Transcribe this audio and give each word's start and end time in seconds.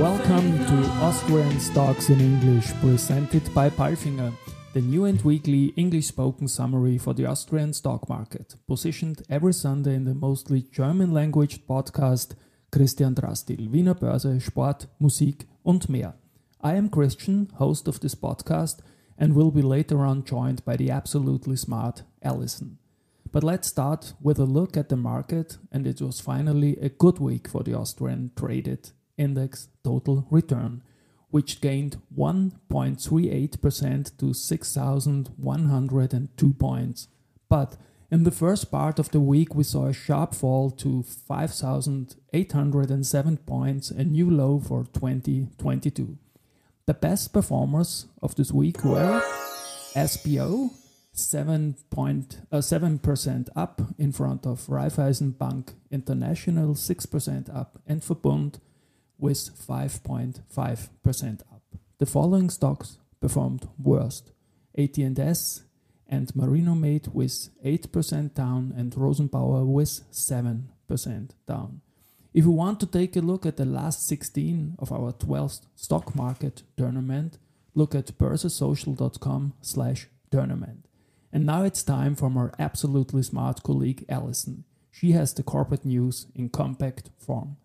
Welcome 0.00 0.58
to 0.58 0.88
Austrian 1.02 1.60
Stocks 1.60 2.08
in 2.08 2.18
English, 2.18 2.72
presented 2.80 3.52
by 3.52 3.68
Palfinger, 3.68 4.32
the 4.72 4.80
new 4.80 5.04
and 5.04 5.20
weekly 5.20 5.66
English 5.76 6.06
spoken 6.06 6.48
summary 6.48 6.96
for 6.96 7.12
the 7.12 7.26
Austrian 7.26 7.74
stock 7.74 8.08
market, 8.08 8.56
positioned 8.66 9.22
every 9.28 9.52
Sunday 9.52 9.94
in 9.94 10.04
the 10.04 10.14
mostly 10.14 10.62
German 10.62 11.12
language 11.12 11.66
podcast 11.66 12.34
Christian 12.72 13.14
Drastil, 13.14 13.70
Wiener 13.70 13.94
Börse, 13.94 14.40
Sport, 14.40 14.86
Musik 14.98 15.44
und 15.62 15.90
mehr. 15.90 16.14
I 16.62 16.74
am 16.74 16.88
Christian, 16.88 17.50
host 17.56 17.86
of 17.86 18.00
this 18.00 18.14
podcast, 18.14 18.78
and 19.18 19.34
will 19.34 19.50
be 19.50 19.62
later 19.62 20.06
on 20.06 20.24
joined 20.24 20.64
by 20.64 20.76
the 20.76 20.90
absolutely 20.90 21.56
smart 21.56 22.02
Allison. 22.22 22.78
But 23.30 23.44
let's 23.44 23.68
start 23.68 24.14
with 24.22 24.38
a 24.38 24.44
look 24.44 24.76
at 24.76 24.88
the 24.88 24.96
market, 24.96 25.58
and 25.70 25.86
it 25.86 26.00
was 26.00 26.18
finally 26.18 26.78
a 26.80 26.88
good 26.88 27.18
week 27.18 27.46
for 27.46 27.62
the 27.62 27.74
Austrian 27.74 28.30
traded 28.34 28.90
index 29.22 29.68
total 29.82 30.26
return, 30.30 30.82
which 31.30 31.60
gained 31.60 32.00
1.38% 32.16 34.18
to 34.18 34.32
6,102 34.34 36.52
points. 36.54 37.08
But 37.48 37.76
in 38.10 38.24
the 38.24 38.30
first 38.30 38.70
part 38.70 38.98
of 38.98 39.10
the 39.10 39.20
week, 39.20 39.54
we 39.54 39.64
saw 39.64 39.86
a 39.86 39.94
sharp 39.94 40.34
fall 40.34 40.70
to 40.72 41.02
5,807 41.02 43.36
points, 43.38 43.90
a 43.90 44.04
new 44.04 44.30
low 44.30 44.60
for 44.60 44.84
2022. 44.92 46.18
The 46.84 46.94
best 46.94 47.32
performers 47.32 48.06
of 48.20 48.34
this 48.34 48.50
week 48.52 48.84
were 48.84 49.22
SBO, 49.94 50.72
7 51.14 51.76
point, 51.88 52.42
uh, 52.50 52.58
7% 52.58 53.48
up 53.54 53.80
in 53.98 54.10
front 54.12 54.46
of 54.46 54.66
Raiffeisen 54.66 55.38
Bank 55.38 55.74
International, 55.90 56.74
6% 56.74 57.48
up, 57.54 57.78
and 57.86 58.02
Verbund 58.02 58.58
with 59.22 59.38
5.5% 59.38 61.40
up. 61.42 61.62
The 61.98 62.06
following 62.06 62.50
stocks 62.50 62.98
performed 63.20 63.68
worst. 63.78 64.32
AT&S 64.76 65.62
and 66.08 66.34
Marinomed 66.34 67.06
with 67.12 67.48
8% 67.64 68.34
down 68.34 68.74
and 68.76 68.92
Rosenbauer 68.92 69.64
with 69.64 70.02
7% 70.10 71.30
down. 71.46 71.80
If 72.34 72.44
you 72.44 72.50
want 72.50 72.80
to 72.80 72.86
take 72.86 73.14
a 73.14 73.20
look 73.20 73.46
at 73.46 73.58
the 73.58 73.64
last 73.64 74.08
16 74.08 74.76
of 74.80 74.90
our 74.90 75.12
12th 75.12 75.66
stock 75.76 76.16
market 76.16 76.64
tournament, 76.76 77.38
look 77.74 77.94
at 77.94 78.18
boerse-social.com 78.18 79.54
slash 79.60 80.08
tournament. 80.32 80.88
And 81.32 81.46
now 81.46 81.62
it's 81.62 81.84
time 81.84 82.16
for 82.16 82.30
our 82.36 82.52
absolutely 82.58 83.22
smart 83.22 83.62
colleague 83.62 84.04
Allison. 84.08 84.64
She 84.90 85.12
has 85.12 85.32
the 85.32 85.42
corporate 85.42 85.84
news 85.84 86.26
in 86.34 86.48
compact 86.48 87.10
form. 87.18 87.56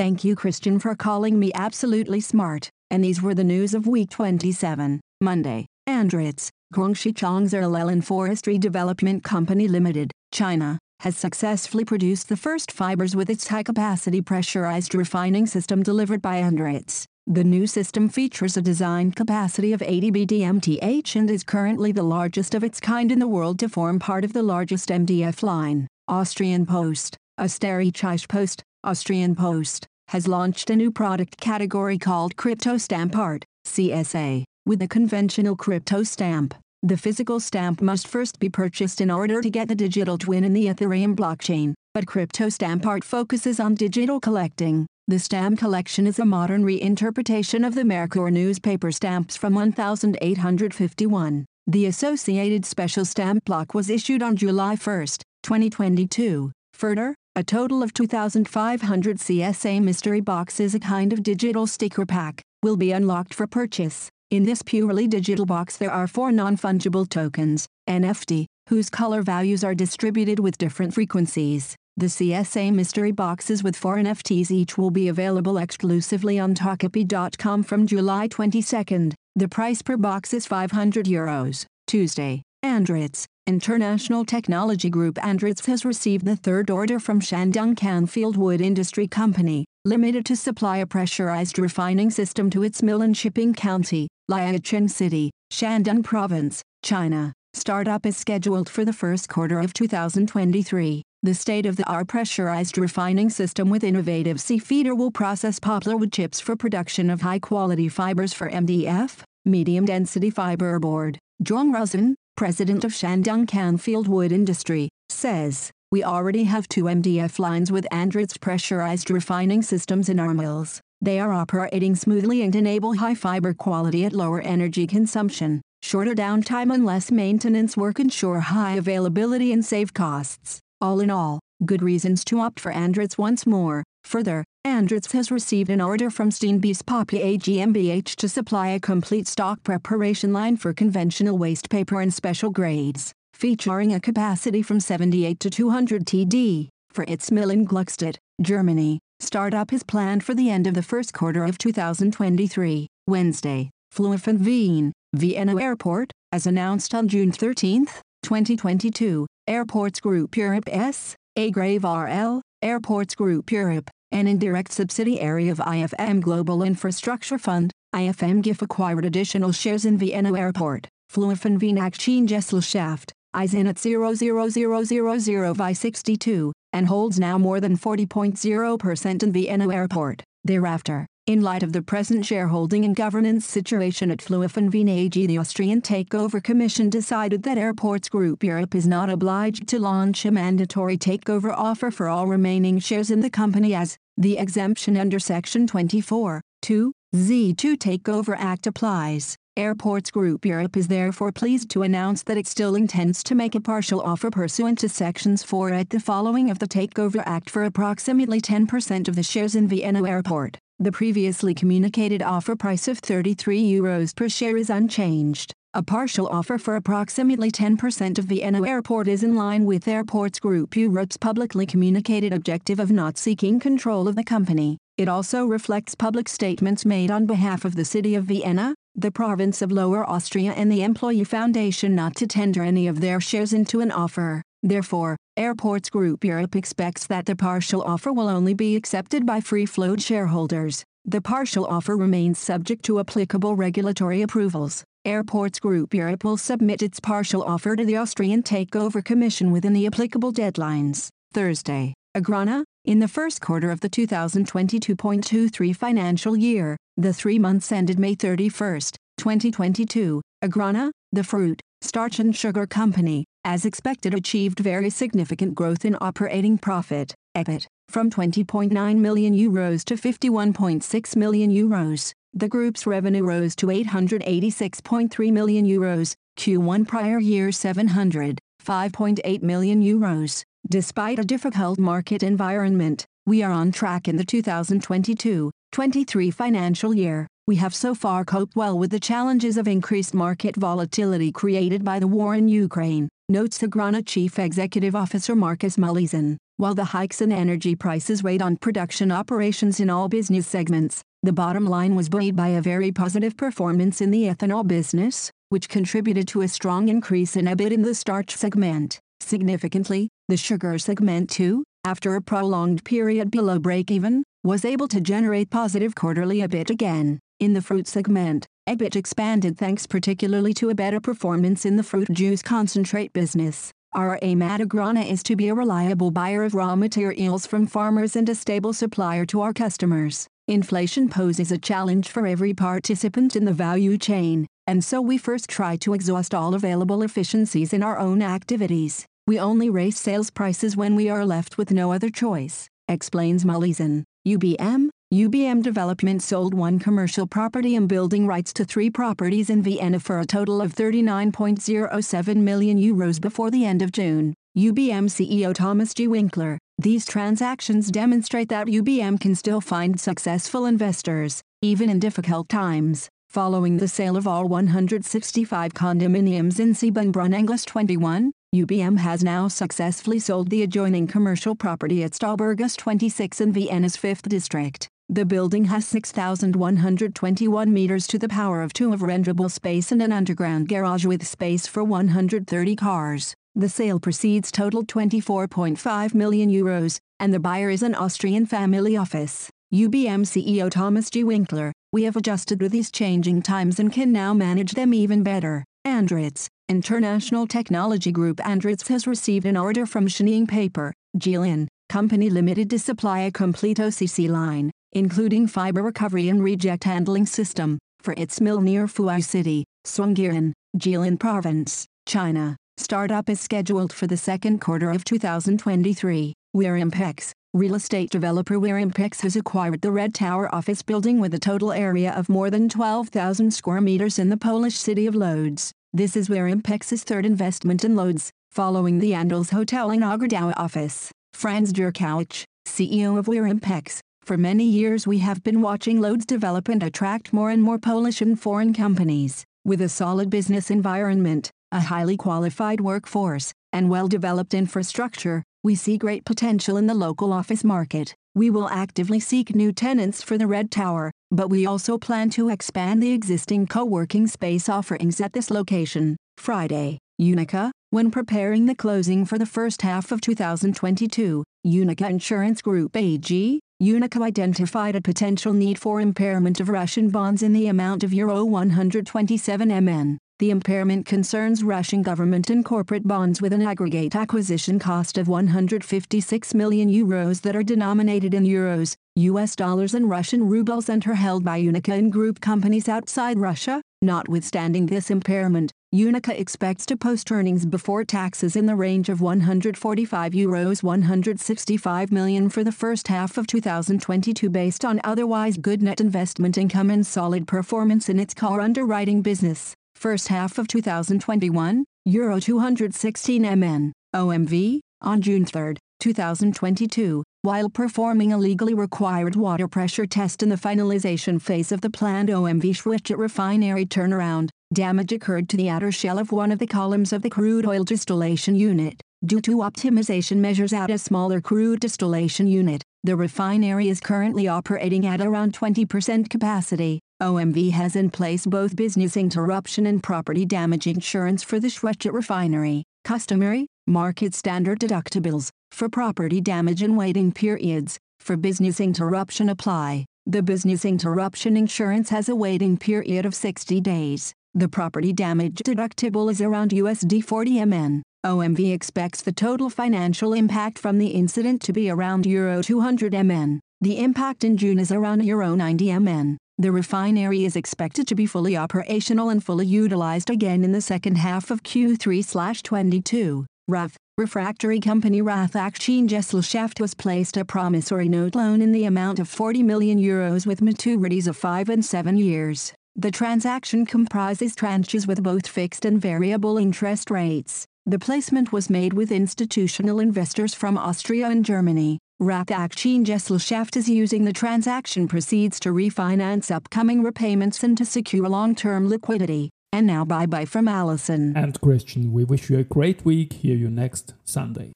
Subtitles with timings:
[0.00, 2.70] Thank you, Christian, for calling me absolutely smart.
[2.90, 5.66] And these were the news of week 27, Monday.
[5.86, 13.14] Andritz, Guangxi Changzhe and Forestry Development Company Limited, China, has successfully produced the first fibers
[13.14, 17.04] with its high capacity pressurized refining system delivered by Andritz.
[17.26, 22.54] The new system features a design capacity of 80 BDMTH and is currently the largest
[22.54, 25.86] of its kind in the world to form part of the largest MDF line.
[26.08, 33.16] Austrian Post, Österreichische Post, Austrian Post, has launched a new product category called Crypto Stamp
[33.16, 36.52] Art, CSA, with a conventional crypto stamp.
[36.82, 40.52] The physical stamp must first be purchased in order to get the digital twin in
[40.52, 44.84] the Ethereum blockchain, but Crypto Stamp Art focuses on digital collecting.
[45.06, 51.46] The stamp collection is a modern reinterpretation of the Merkur newspaper stamps from 1851.
[51.68, 55.06] The associated special stamp block was issued on July 1,
[55.44, 56.50] 2022.
[56.74, 62.76] Further, a total of 2,500 CSA mystery boxes, a kind of digital sticker pack, will
[62.76, 64.08] be unlocked for purchase.
[64.30, 69.62] In this purely digital box, there are four non fungible tokens, NFT, whose color values
[69.62, 71.76] are distributed with different frequencies.
[71.96, 77.86] The CSA mystery boxes with four NFTs each will be available exclusively on Tokepi.com from
[77.86, 79.10] July 22.
[79.36, 81.66] The price per box is 500 euros.
[81.86, 88.60] Tuesday, Andritz, International Technology Group Andritz has received the third order from Shandong Canfield Wood
[88.60, 94.06] Industry Company, Limited to supply a pressurized refining system to its mill in Chiping County,
[94.30, 97.32] Liaocheng City, Shandong Province, China.
[97.54, 101.02] Startup is scheduled for the first quarter of 2023.
[101.24, 107.10] The state-of-the-art pressurized refining system with innovative C-feeder will process poplar wood chips for production
[107.10, 111.16] of high-quality fibers for MDF, medium-density fiberboard.
[111.42, 117.70] Zhuang Rozan, president of Shandong Canfield Wood Industry, says, We already have two MDF lines
[117.70, 120.80] with Andritz pressurized refining systems in our mills.
[121.00, 125.62] They are operating smoothly and enable high fiber quality at lower energy consumption.
[125.82, 130.60] Shorter downtime and less maintenance work ensure high availability and save costs.
[130.80, 133.84] All in all, good reasons to opt for Andritz once more.
[134.04, 139.62] Further, Andritz has received an order from Steinbeis Papier GmbH to supply a complete stock
[139.62, 145.50] preparation line for conventional waste paper and special grades, featuring a capacity from 78 to
[145.50, 146.68] 200 TD.
[146.90, 151.12] For its mill in Gluckstadt, Germany, startup is planned for the end of the first
[151.12, 153.70] quarter of 2023, Wednesday.
[153.94, 157.86] Flughafen Wien, Vienna Airport, as announced on June 13,
[158.22, 161.16] 2022, Airports Group Europe S.
[161.36, 168.42] A Grave RL, Airports Group Europe, an indirect subsidiary of IFM Global Infrastructure Fund, IFM
[168.42, 176.52] GIF acquired additional shares in Vienna Airport, Flughafen Wien Aktiengesellschaft, ISIN at 00000 by 62,
[176.72, 180.24] and holds now more than 40.0% in Vienna Airport.
[180.42, 185.38] Thereafter, in light of the present shareholding and governance situation at Flughafen Wien AG the
[185.38, 190.98] Austrian Takeover Commission decided that Airports Group Europe is not obliged to launch a mandatory
[190.98, 196.40] takeover offer for all remaining shares in the company as the exemption under Section 24,
[196.62, 199.36] 2, Z2 Takeover Act applies.
[199.56, 203.60] Airports Group Europe is therefore pleased to announce that it still intends to make a
[203.60, 208.40] partial offer pursuant to Sections 4 at the following of the Takeover Act for approximately
[208.40, 210.58] 10% of the shares in Vienna Airport.
[210.82, 215.52] The previously communicated offer price of 33 euros per share is unchanged.
[215.74, 220.74] A partial offer for approximately 10% of Vienna Airport is in line with Airports Group
[220.74, 224.78] Europe's publicly communicated objective of not seeking control of the company.
[224.96, 229.60] It also reflects public statements made on behalf of the city of Vienna, the province
[229.60, 233.80] of Lower Austria and the Employee Foundation not to tender any of their shares into
[233.80, 234.40] an offer.
[234.62, 239.64] Therefore, Airports Group Europe expects that the partial offer will only be accepted by free
[239.64, 240.84] float shareholders.
[241.04, 244.84] The partial offer remains subject to applicable regulatory approvals.
[245.06, 249.86] Airports Group Europe will submit its partial offer to the Austrian Takeover Commission within the
[249.86, 251.08] applicable deadlines.
[251.32, 257.98] Thursday, Agrana, in the first quarter of the 2022.23 financial year, the three months ended
[257.98, 258.80] May 31,
[259.16, 265.96] 2022, Agrana, the fruit, starch and sugar company, as expected achieved very significant growth in
[266.00, 272.12] operating profit, EBIT, from 20.9 million euros to 51.6 million euros.
[272.32, 280.44] The group's revenue rose to 886.3 million euros, Q1 prior year 705.8 million euros.
[280.68, 287.26] Despite a difficult market environment, we are on track in the 2022-23 financial year.
[287.46, 291.98] We have so far coped well with the challenges of increased market volatility created by
[291.98, 296.36] the war in Ukraine, notes Agrana Chief Executive Officer Markus Mühleisen.
[296.56, 301.32] While the hikes in energy prices weighed on production operations in all business segments, the
[301.32, 306.26] bottom line was buoyed by a very positive performance in the ethanol business, which contributed
[306.26, 308.98] to a strong increase in EBIT in the starch segment.
[309.20, 315.50] Significantly, the sugar segment too, after a prolonged period below break-even, was able to generate
[315.50, 317.20] positive quarterly EBIT again.
[317.38, 322.06] In the fruit segment, EBIT expanded thanks particularly to a better performance in the fruit
[322.12, 323.72] juice concentrate business.
[323.94, 328.14] Our aim at Agrana is to be a reliable buyer of raw materials from farmers
[328.14, 330.28] and a stable supplier to our customers.
[330.46, 335.50] Inflation poses a challenge for every participant in the value chain, and so we first
[335.50, 339.04] try to exhaust all available efficiencies in our own activities.
[339.26, 344.04] We only raise sales prices when we are left with no other choice, explains Mühleisen.
[344.28, 349.98] UBM, UBM Development sold one commercial property and building rights to three properties in Vienna
[349.98, 354.34] for a total of 39.07 million euros before the end of June.
[354.56, 356.06] UBM CEO Thomas G.
[356.06, 363.08] Winkler, these transactions demonstrate that UBM can still find successful investors, even in difficult times.
[363.30, 370.50] Following the sale of all 165 condominiums in Siebenbrunnengasse 21, UBM has now successfully sold
[370.50, 374.88] the adjoining commercial property at Stallburggasse 26 in Vienna's 5th district.
[375.12, 380.12] The building has 6,121 meters to the power of 2 of rentable space and an
[380.12, 383.34] underground garage with space for 130 cars.
[383.56, 389.50] The sale proceeds totaled 24.5 million euros, and the buyer is an Austrian family office.
[389.74, 391.24] UBM CEO Thomas G.
[391.24, 395.64] Winkler, we have adjusted with these changing times and can now manage them even better.
[395.84, 402.70] Andritz, International Technology Group Andritz has received an order from Shenyang Paper, Jilin, Company Limited
[402.70, 408.40] to supply a complete OCC line, including fiber recovery and reject handling system, for its
[408.40, 412.56] mill near Fuai City, Songjian, Jilin Province, China.
[412.76, 416.32] Startup is scheduled for the second quarter of 2023.
[416.56, 421.72] Warimpex, real estate developer Warimpex has acquired the Red Tower office building with a total
[421.72, 425.72] area of more than 12,000 square meters in the Polish city of Lodz.
[425.92, 431.10] This is Warimpex's third investment in Lodz, following the Andel's Hotel in Ogrodowa office.
[431.34, 436.84] Franz Jurkowitsch, CEO of Warimpex, for many years we have been watching Lodz develop and
[436.84, 439.44] attract more and more Polish and foreign companies.
[439.64, 446.24] With a solid business environment, a highly qualified workforce, and well-developed infrastructure, we see great
[446.24, 448.14] potential in the local office market.
[448.36, 452.50] We will actively seek new tenants for the Red Tower, but we also plan to
[452.50, 456.16] expand the existing co-working space offerings at this location.
[456.38, 462.96] Friday, UNIQA, when preparing the closing for the first half of 2022, UNIQA Insurance Group
[462.96, 468.14] AG, UNIQA identified a potential need for impairment of Russian bonds in the amount of
[468.14, 470.16] Euro 127 MN.
[470.38, 476.54] The impairment concerns Russian government and corporate bonds with an aggregate acquisition cost of 156
[476.54, 481.44] million euros that are denominated in euros, US dollars and Russian rubles and are held
[481.44, 483.82] by UNIQA and group companies outside Russia.
[484.00, 490.32] Notwithstanding this impairment, UNIQA expects to post earnings before taxes in the range of 145
[490.32, 496.56] euros 165 million for the first half of 2022 based on otherwise good net investment
[496.56, 499.74] income and solid performance in its car underwriting business.
[499.96, 508.38] First half of 2021, Euro 216 MN, OMV, on June 3, 2022, while performing a
[508.38, 513.86] legally required water pressure test in the finalization phase of the planned OMV Schwechat refinery
[513.86, 517.64] turnaround, damage occurred to the outer shell of one of the columns of the crude
[517.64, 519.00] oil distillation unit.
[519.24, 525.06] Due to optimization measures at a smaller crude distillation unit, the refinery is currently operating
[525.06, 527.00] at around 20% capacity.
[527.22, 532.82] OMV has in place both business interruption and property damage insurance for the Schwechat refinery,
[533.04, 540.04] customary, market standard deductibles, for property damage and waiting periods, for business interruption apply.
[540.26, 544.32] The business interruption insurance has a waiting period of 60 days.
[544.54, 548.02] The property damage deductible is around USD 40 MN.
[548.26, 553.60] OMV expects the total financial impact from the incident to be around Euro 200 MN.
[553.80, 556.36] The impact in June is around Euro 90 MN.
[556.58, 561.16] The refinery is expected to be fully operational and fully utilized again in the second
[561.16, 563.46] half of Q3/22.
[563.66, 569.30] RATH, refractory company RATH Aktiengesellschaft was placed a promissory note loan in the amount of
[569.30, 572.74] 40 million euros with maturities of 5 and 7 years.
[572.96, 577.64] The transaction comprises tranches with both fixed and variable interest rates.
[577.86, 581.98] The placement was made with institutional investors from Austria and Germany.
[582.18, 588.86] RATH Aktiengesellschaft is using the transaction proceeds to refinance upcoming repayments and to secure long-term
[588.86, 589.48] liquidity.
[589.72, 591.36] And now bye-bye from Allison.
[591.36, 593.34] And Christian, we wish you a great week.
[593.34, 594.72] Hear you next Sunday.